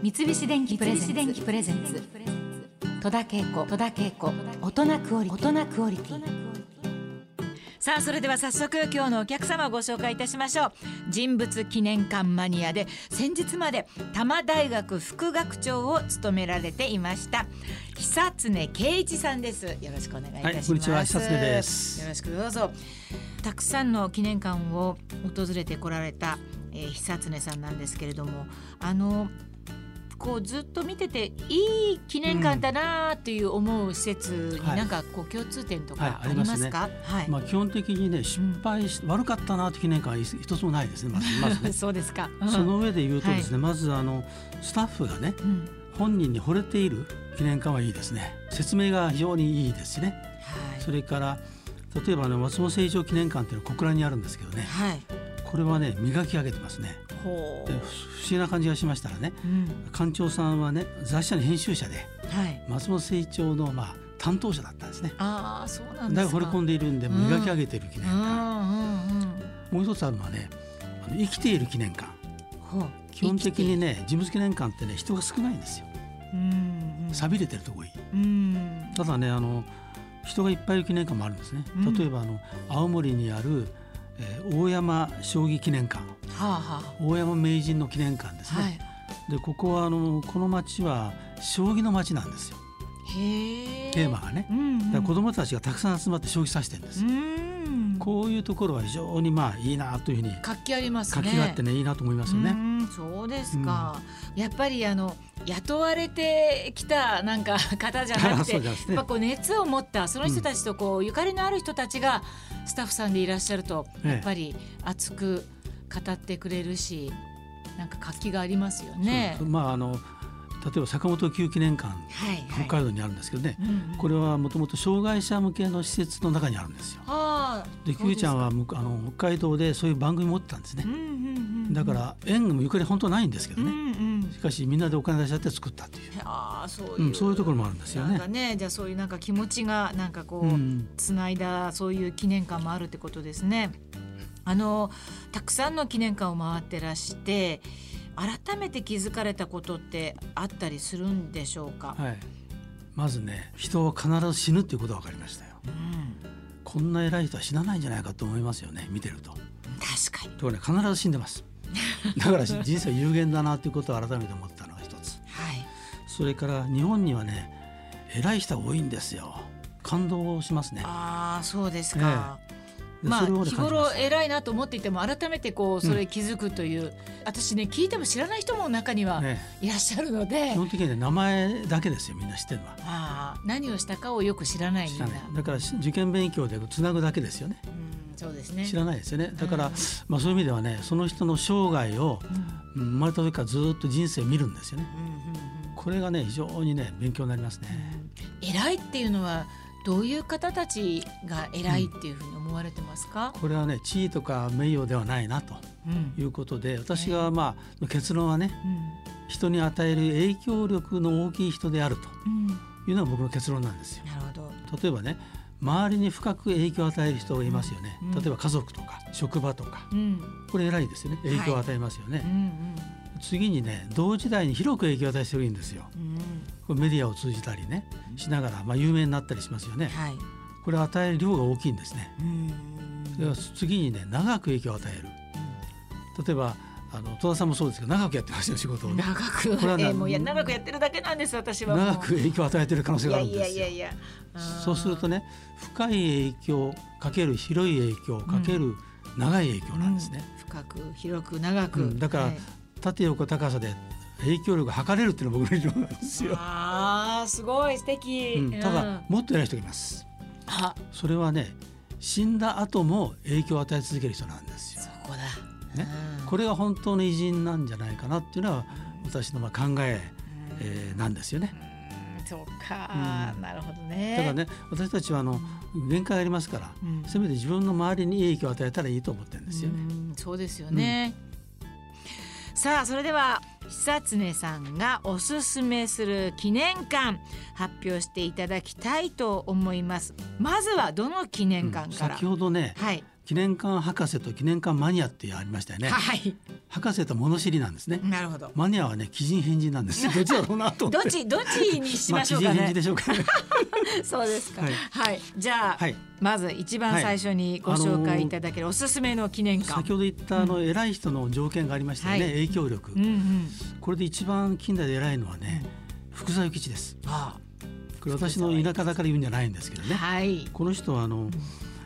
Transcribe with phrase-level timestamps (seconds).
[0.00, 2.00] 三菱電機プレゼンツ。
[3.02, 3.66] 戸田恵子。
[3.66, 4.32] 戸田恵子。
[4.62, 5.48] 大人クオリティ。
[5.48, 6.22] 大人クオリティ。
[7.80, 10.72] さあそれでは早速今日のお客様をご紹介いたしましょう。
[11.08, 17.46] 人物記念館マニアで先日まで多摩大学副学長を務められていました
[17.96, 19.66] 久常圭一さんです。
[19.66, 21.04] よろしくお願いいたします、はい、こんにちは。
[21.04, 22.02] 久常です。
[22.02, 22.70] よろしくどうぞ。
[23.42, 24.96] たくさんの記念館を
[25.34, 26.38] 訪れてこられた、
[26.72, 28.46] えー、久常さんなんですけれども
[28.80, 29.28] あの
[30.18, 41.72] こうずっと見てていい記念館だなっていう思う施設になんかこう共通点とかありますか、はい、まあ基本的にね失敗し、悪かったなって記念館は一つもないですねまず まずね。
[41.72, 44.24] そうですか、その上で言うとですね、まずあの
[44.60, 45.34] スタッフがね、
[45.96, 47.06] 本人に惚れている
[47.36, 48.34] 記念館はいいですね。
[48.50, 51.38] 説明が非常にいいですしね、はい、それから
[52.06, 55.00] 例えばあの松本清張記念館っていうのは小倉にあるんですけどね、はい、
[55.50, 56.94] これはね磨き上げてますね。
[57.22, 57.66] 不思
[58.28, 65.14] 議な感じがしましたらね、うん、館長さんはね雑誌社の編集者で、はい、松本清張のまあ担当者だったんですね。
[65.18, 70.50] ああそうなんだから惚れ込んでいるんで磨き上げている記念館、うん、もう一つあるのはね
[71.06, 72.10] あの生きている記念館。
[73.10, 75.86] 基本的にね事務記念館ってね人が少ないんですよ。
[77.10, 77.90] 錆びれてるとこいい。
[78.94, 79.64] ただねあの
[80.26, 81.64] 人がいっぱいいる記念館もあるんですね。
[81.98, 82.38] 例えばあの
[82.68, 83.66] 青森にある
[84.18, 86.02] えー、大山将棋記念館、
[86.36, 88.62] はあはあ、大山名人の記念館ですね。
[88.62, 88.78] はい、
[89.30, 92.56] でここはあのこの町は将棋の町なんですよ。
[93.94, 97.10] テーマがね、うんうん、だ子どもたちがたくさん集まって将棋指してるんですよ。
[97.98, 101.22] こういうところは非常にまあいいなというふうに活気ありますね。
[101.22, 102.54] 活気があってねいいなと思いますよね。
[102.94, 104.00] そうですか。
[104.34, 105.16] うん、やっぱりあの
[105.48, 112.22] 雇われてきたなんか 方じゃなくて、ね、やっぱこう熱を持ったその人たちとこう、ゆかりのある人たちが
[112.66, 114.54] スタッフさんでいらっしゃると、やっぱり
[114.84, 115.46] 熱く
[115.92, 117.12] 語ってくれるし、
[117.78, 119.38] なんか活気がありますよね。
[119.40, 119.98] まああの
[120.64, 127.02] 例えば坂本九記念館、はいはい、北海道にあるんですけどね、うんうん、これはもともと障害者向けの施設の中にあるんですよ。
[127.84, 130.84] で九ちゃんはあの北海道でそういう番組持ってたんですね。
[130.86, 131.27] うんうんうん、
[131.70, 136.12] だから縁もゆかり本当ないんですけどね、うんうん、しかしみんなでお金出し合って作ったっていう。
[136.24, 138.26] あそういう、うん、そういうところもあるんですよね。
[138.28, 143.72] ねじゃあそういうなんか気持ちがなんかこう、うん、つないだそういう記念館もあるってことですね。
[144.44, 144.90] あの
[145.30, 147.60] たくさんの記念館を回ってらして
[148.16, 152.18] 改めて気づかれたことってあったりするんでしょうか、はい、
[152.94, 156.16] まずね人は必ず死ぬっていうことが分かりましたよ、うん、
[156.64, 159.32] こんな偉い人は死なないんじゃないかと思いますよね見てると。
[159.32, 160.34] 確かに。
[160.36, 161.44] ところね必ず死んでます
[162.18, 165.66] だから人生有限だなということを改めて思ったのが一つ、はい、
[166.06, 167.50] それから日本にはね
[168.14, 169.40] 偉い人が多いんですよ。
[169.82, 170.82] 感動しますね。
[170.84, 173.08] ああそうですか、ええ。
[173.08, 176.92] まあ日頃偉いなと思っていても改めてこうそれ気づくという、うん、
[177.24, 179.22] 私ね聞いても知らない人も中には
[179.60, 182.76] いらっしゃるので、ね、基本的に、ね、名前だけですよみんな知ってるのは。
[182.84, 185.06] あ何をしたかをよく知らないみんな。
[185.36, 187.87] だから受験勉強でつなぐだけですよね、うん、
[188.18, 188.66] そうですね。
[188.66, 189.32] 知らないですよね。
[189.36, 189.72] だから、うん、
[190.08, 192.18] まあ、そういう意味ではねその人の生涯を、
[192.74, 194.86] 生まれた時からずっと人生を見るんですよね、
[195.76, 197.68] これがね非常にね勉強になりますね、
[198.42, 199.46] 偉いっていうのは
[199.86, 205.54] どういう方たちが偉いっていうふうに思われてますか、これはね地位とか名誉ではないなと
[206.18, 212.02] いうことで、うん、私がまあ結論はね、うん、人に与える影響力の大きい人であると
[212.90, 214.04] いうのが僕の結論なんですよ。
[214.06, 214.78] なるほど。
[214.82, 215.16] 例えばね
[215.60, 219.88] 周りに深く影響を与える人がいますよね、うん、例えば家族とか職場とか、
[220.52, 221.18] これ偉いですよね。
[221.24, 222.18] 影響を与えますよね。
[222.18, 222.98] はいうんうん。
[223.20, 225.82] 次にね同時代に広く影響を与えてるんですよ、
[226.68, 227.84] うん、メディアを通じたりね
[228.16, 230.14] しながら、まあ、有名になったりしますよね、はい、
[230.64, 232.14] これ与える量が大きいんですね、
[233.18, 233.26] で
[233.56, 235.08] 次にね長く影響を与える、
[236.18, 236.54] うん、例えば
[236.92, 239.56] あの戸田さんもそうですけど長くやってますよ仕事長く。
[239.58, 243.92] これは、えー、もういや長くやってるだけなんです私は長く影響を与えてる可能性があるんですよいやいやい
[244.34, 244.40] や。
[244.64, 245.22] そうするとね
[245.74, 248.74] 深い影響かける広い影響かける
[249.16, 252.38] 長い影響なんですね、うん、深く広く長く、うん、だから、はい。
[252.80, 253.74] 縦横高さで
[254.20, 256.34] 影響力が測れるっていうのが僕の理論なんですよ。
[256.36, 260.06] ああすごい素敵、うん、ただ、もっと偉い人がいます。
[260.92, 261.54] それはね
[262.00, 264.82] 死んだ後も影響を与え続ける人なんですよ。
[264.82, 265.18] そこだ。
[265.76, 265.86] ね、
[266.28, 268.66] これが本当の偉人なんじゃないかなっていうのは
[269.04, 270.00] 私のまあ考え
[270.60, 271.54] えー、なんですよね。
[272.26, 272.90] そうか、
[273.34, 274.16] うん、なるほどね。
[274.18, 275.40] だからね私たちはあの
[275.88, 279.78] 限界ありますから、うん、せめて自分の周りに影響を与えたらいいと思ってるんですよね。
[280.14, 281.14] うそうですよね。
[282.54, 287.20] さあそれでは久常さんがおすすめする記念館
[287.54, 290.12] 発表していただきたいと思います。
[290.38, 295.90] まずはどの記念館から、うん、先ほどね、はい、記念館博士と記念館マニアってありましたよね。
[295.90, 296.34] はい。
[296.70, 298.00] 博士と物知りなんですね。
[298.02, 298.50] なるほど。
[298.54, 300.04] マニアはね、奇人変人なんです。
[300.08, 302.54] どっちだろうなとどっち、どっちにしましょうかね。
[302.56, 303.22] まあ、変人でしょうか、ね、
[304.02, 304.62] そうですか。
[304.62, 304.72] はい。
[304.72, 309.74] はい、じゃあ、はい、まず一番最初にご紹介いただけるおすすめの記念館。
[309.74, 312.24] 先ほど言ったあの、偉い人の条件がありましたよね。
[312.24, 313.48] はい、影響力、うんうん。
[313.82, 315.66] これで一番近代で偉いのはね、
[316.12, 316.96] 福沢諭吉です。
[317.04, 317.40] ああ。
[318.00, 319.96] これ私の田舎だから言うんじゃないんですけどね。
[319.96, 320.48] はい。
[320.50, 321.30] この人はあの、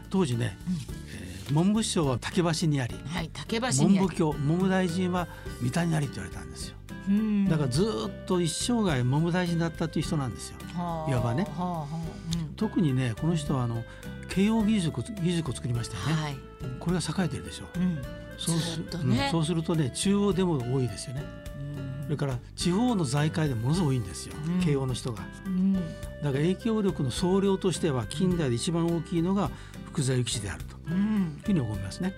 [0.09, 0.57] 当時ね。
[0.69, 1.02] うん
[1.53, 5.29] 文部省は竹橋にあり、はい、竹橋文部教文部大臣は
[5.61, 6.77] 三田にありって言われたんですよ。
[7.49, 10.57] だからずっと一生涯文部大臣だったという人なんですよ。
[11.09, 11.47] いわばね。
[12.57, 13.83] 特にねこの人はあの
[14.29, 16.23] 慶応義塾義塾を作りましたよね。
[16.23, 16.37] はい、
[16.79, 17.65] これが栄えてるでしょ。
[17.77, 17.99] うん、
[18.39, 21.25] そうするとね、うん、そうするとね中央でも多いですよね。
[22.05, 25.85] それから地方の財界でものすごい多いんですよ、うん、慶応の人が、うん、だか
[26.25, 29.51] ら影響力の総量としては近代で一番大きいのが
[29.87, 30.77] 福沢諭吉であると。
[30.91, 32.15] いうふうに思いますね。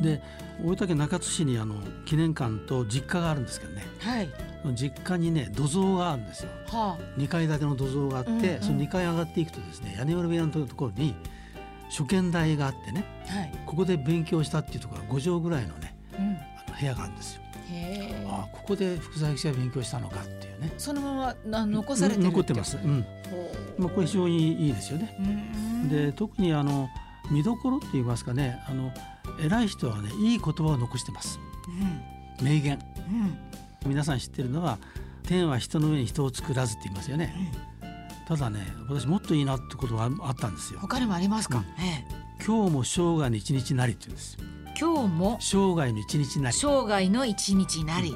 [0.00, 0.22] で
[0.62, 4.28] 大分県中津市にあの記念館と実家があるんですけどね、はい、
[4.74, 8.38] 実家にね土蔵があるんですよ、はあ、2階建ての土蔵があって、うん。
[8.38, 11.14] うん、その2階上がっていくとですね屋根裏部屋のところに
[11.88, 17.42] 書見台があってね、はい、ここで勉強したっていうところが5畳ぐらいのね、うん、あの部屋があるんですよ。
[18.44, 20.72] あここで福沢諭吉が勉強したのかっていうね。
[20.78, 23.04] そのまま残されて残ってます、うん。
[23.78, 25.16] まあ、これ非常にいいですよね。
[25.90, 26.88] で特にあの
[27.30, 28.62] 見どころって言いますかね。
[28.68, 28.92] あの
[29.40, 31.40] 偉い人はねいい言葉を残してます、
[32.38, 32.78] うん、名言、
[33.84, 34.78] うん、皆さん知ってるのは
[35.24, 37.34] 天は人の上に人を作らずって言いますよね、
[37.82, 40.78] うん、ただね私もっといいなってことがあったんですよ。
[40.78, 41.64] 他にもありますか、
[42.46, 44.38] 今日も生涯の一日なりって言うんです
[44.78, 46.56] 今日も生涯の一日なり。
[46.56, 48.14] 生涯の一日なり、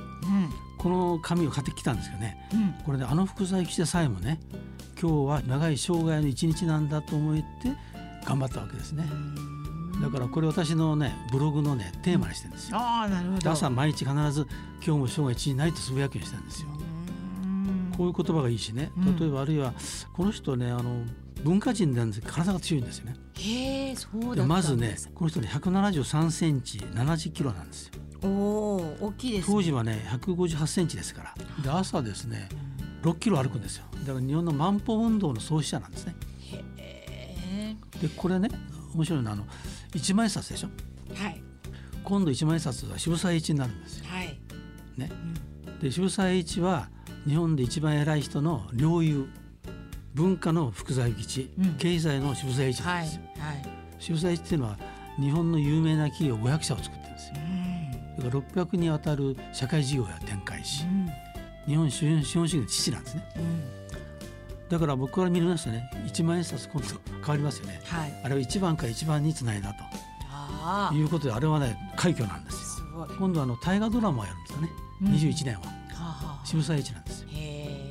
[0.76, 2.36] この紙を買ってきたんですけどね、
[2.84, 4.38] これで、ね、あの福沢諭吉でさえもね
[5.00, 7.42] 今日は長い生涯の一日なんだと思って
[8.26, 9.04] 頑張ったわけですね。
[10.02, 12.78] だからこれ私のねブログのねテーマにしてるんですよ。
[12.78, 13.50] あなるほど。
[13.50, 14.46] 朝毎日必ず
[14.84, 16.68] 今日も生涯一日ないとつぶやくようにしてるんですよ。
[17.96, 18.92] こういう言葉がいいしね。
[19.18, 19.72] 例えばあるいは
[20.12, 21.04] この人ねあの
[21.44, 23.16] 文化人なんです体が強いんですよね。
[23.34, 27.92] へえそうだまずねこの人ね173センチ70キロなんですよ。
[28.22, 31.34] おお大きいです、ね、当時はね158センチですから。
[31.62, 32.48] で朝ですね
[33.02, 33.84] 6キロ歩くんですよ。
[34.06, 36.14] だから日本の万歩運動の創始者なんですね。
[38.00, 38.48] でこれね
[38.94, 39.46] 面白いのはあの
[39.94, 40.68] 一万円札でしょ？
[41.14, 41.42] はい。
[42.04, 44.06] 今度一万円札は渋沢栄一になるんですよ。
[44.08, 44.38] はい。
[44.96, 45.10] ね。
[45.66, 46.88] うん、で渋沢栄一は
[47.26, 49.28] 日本で一番偉い人の領有
[50.14, 53.14] 文化の福沢諭吉、うん、経済の渋沢栄一なんです。
[53.16, 53.22] よ。
[53.38, 53.56] はい。
[53.56, 53.68] はい、
[53.98, 54.76] 渋沢栄一っていうのは
[55.18, 57.34] 日本の有名な企業500社を作ってるんですよ。
[58.18, 61.10] うん、だから600にわたる社会事業を展開し、うん、
[61.66, 63.24] 日本資本主義の父なんですね。
[63.36, 64.68] うん。
[64.68, 65.90] だから僕から見ますとね。
[66.06, 70.00] 1万円札今度変わりますよね、はい、あれは1番から1番につないだと。
[70.94, 73.08] いうことであれはね快挙なんですよ。
[73.18, 74.68] 今度あの大河ドラマをやるんですかね、
[75.02, 77.28] うん、21年は、はあ、渋沢栄一なんですよ。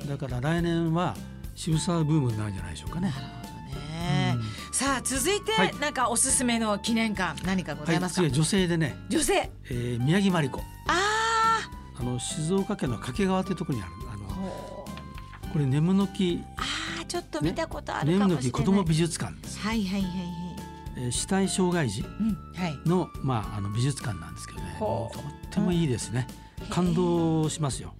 [0.07, 1.16] だから来年は
[1.59, 3.09] 渋沢ブームになるんじゃないでしょうかね。
[3.09, 8.95] ね、うん、さあ続いて、はい、なんかおすすめの記念館何かございますか、はい、女性でね。
[9.09, 10.61] 女性、えー、宮城真理子。
[10.88, 11.69] あ
[12.00, 13.91] あの静岡県の掛川というところにある。
[14.09, 14.85] あの
[15.51, 16.41] これ眠の木。
[16.56, 19.33] あちょっと見たことあるかもしれない、ね、眠の木子ども美術館。
[19.33, 20.29] はいはいはいはい
[20.95, 22.79] えー、死体障害児のうんはい、
[23.21, 24.77] まあ、あの美術館なんですけどね。
[24.79, 25.11] と
[25.50, 26.25] ってもいいですね。
[26.69, 27.94] 感動しますよ。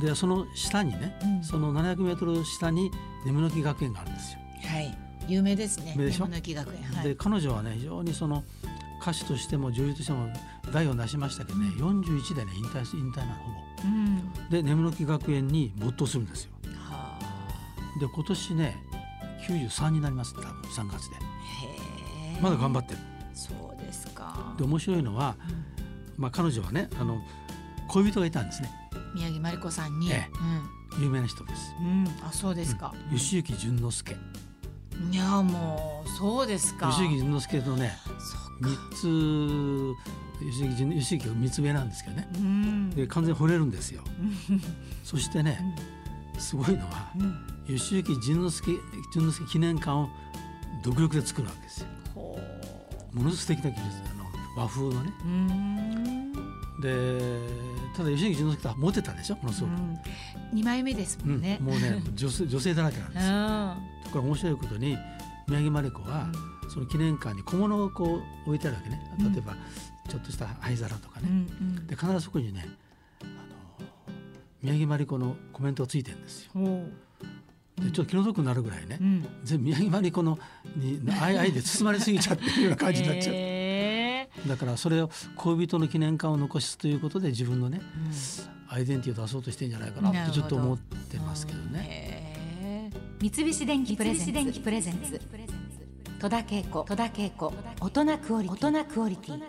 [0.00, 2.90] でその下にね、うん、その700メートル下に
[3.24, 4.38] 眠の木学園があるんですよ。
[4.66, 5.94] はい有名ですね。
[5.96, 6.26] でしょ？
[6.26, 6.54] 学園。
[6.54, 8.44] はい、で彼女はね非常にその
[9.00, 10.28] 歌手としても女優としても
[10.72, 13.56] 代を成しましたけどね、うん、41でね引退引退なほぼ。
[13.84, 16.50] うん、で眠の木学園に没頭するんですよ。
[16.76, 18.76] はあ、で今年ね
[19.48, 21.16] 93になります多分3月で。
[22.42, 22.98] まだ頑張ってる。
[23.32, 24.54] そうですか。
[24.58, 25.36] で面白いのは、
[26.18, 27.22] うん、まあ彼女はねあの
[27.88, 28.70] 恋人がいたんですね。
[29.14, 30.28] 宮城真理子さんに、え
[30.98, 31.74] え、有名な人です。
[31.80, 32.92] うん、あそうですか。
[33.12, 34.16] 吉行淳之介。
[35.10, 36.90] いやもうそうですか。
[36.90, 37.96] 吉行淳之介のね
[38.60, 39.94] 三つ
[40.40, 42.28] 吉行吉行が三つ上なんですけどね。
[42.94, 44.02] で完全に惚れるんですよ。
[45.04, 45.58] そしてね、
[46.38, 47.12] すごいのは、
[47.66, 48.72] 吉行淳之介
[49.12, 50.08] 淳之介記念館を
[50.82, 51.88] 独力で作るわけですよ。
[53.12, 56.13] ものすごく素敵な技術あの和風のね。
[56.84, 57.40] で
[57.96, 59.72] ただ吉行淳之介はモテたでしょものすごく、
[60.52, 64.10] 二、枚目ですもんね、もうね女性 女性だらけなんですよ。
[64.12, 64.98] これ面白いことに
[65.48, 66.30] 宮城真理子は、
[66.68, 69.00] その記念館に小物をこう置いてあるわけね。
[69.18, 69.56] 例えば、
[70.08, 71.28] ちょっとした灰皿とかね、
[71.86, 72.66] で必ずそこにね
[73.22, 73.88] あの
[74.62, 76.52] 宮城真理子のコメントがついてるんですよ。
[77.76, 80.38] でちょっと気の毒になるぐらいね、うん、全部宮城まりこの
[80.76, 83.34] に愛愛で包まれすぎちゃってるような感じになっちゃう。
[83.34, 83.53] えー、
[84.46, 87.80] だからそれを恋人の記念館を残すということで自分のね、
[88.70, 92.92] うん、アイデンティティを出そうとしてんじゃないかなってちょっと思ってますけどね。
[93.20, 95.20] 三菱電機プレゼンツ。
[96.20, 96.84] 戸田恵子。
[97.80, 99.42] 大人クオリティ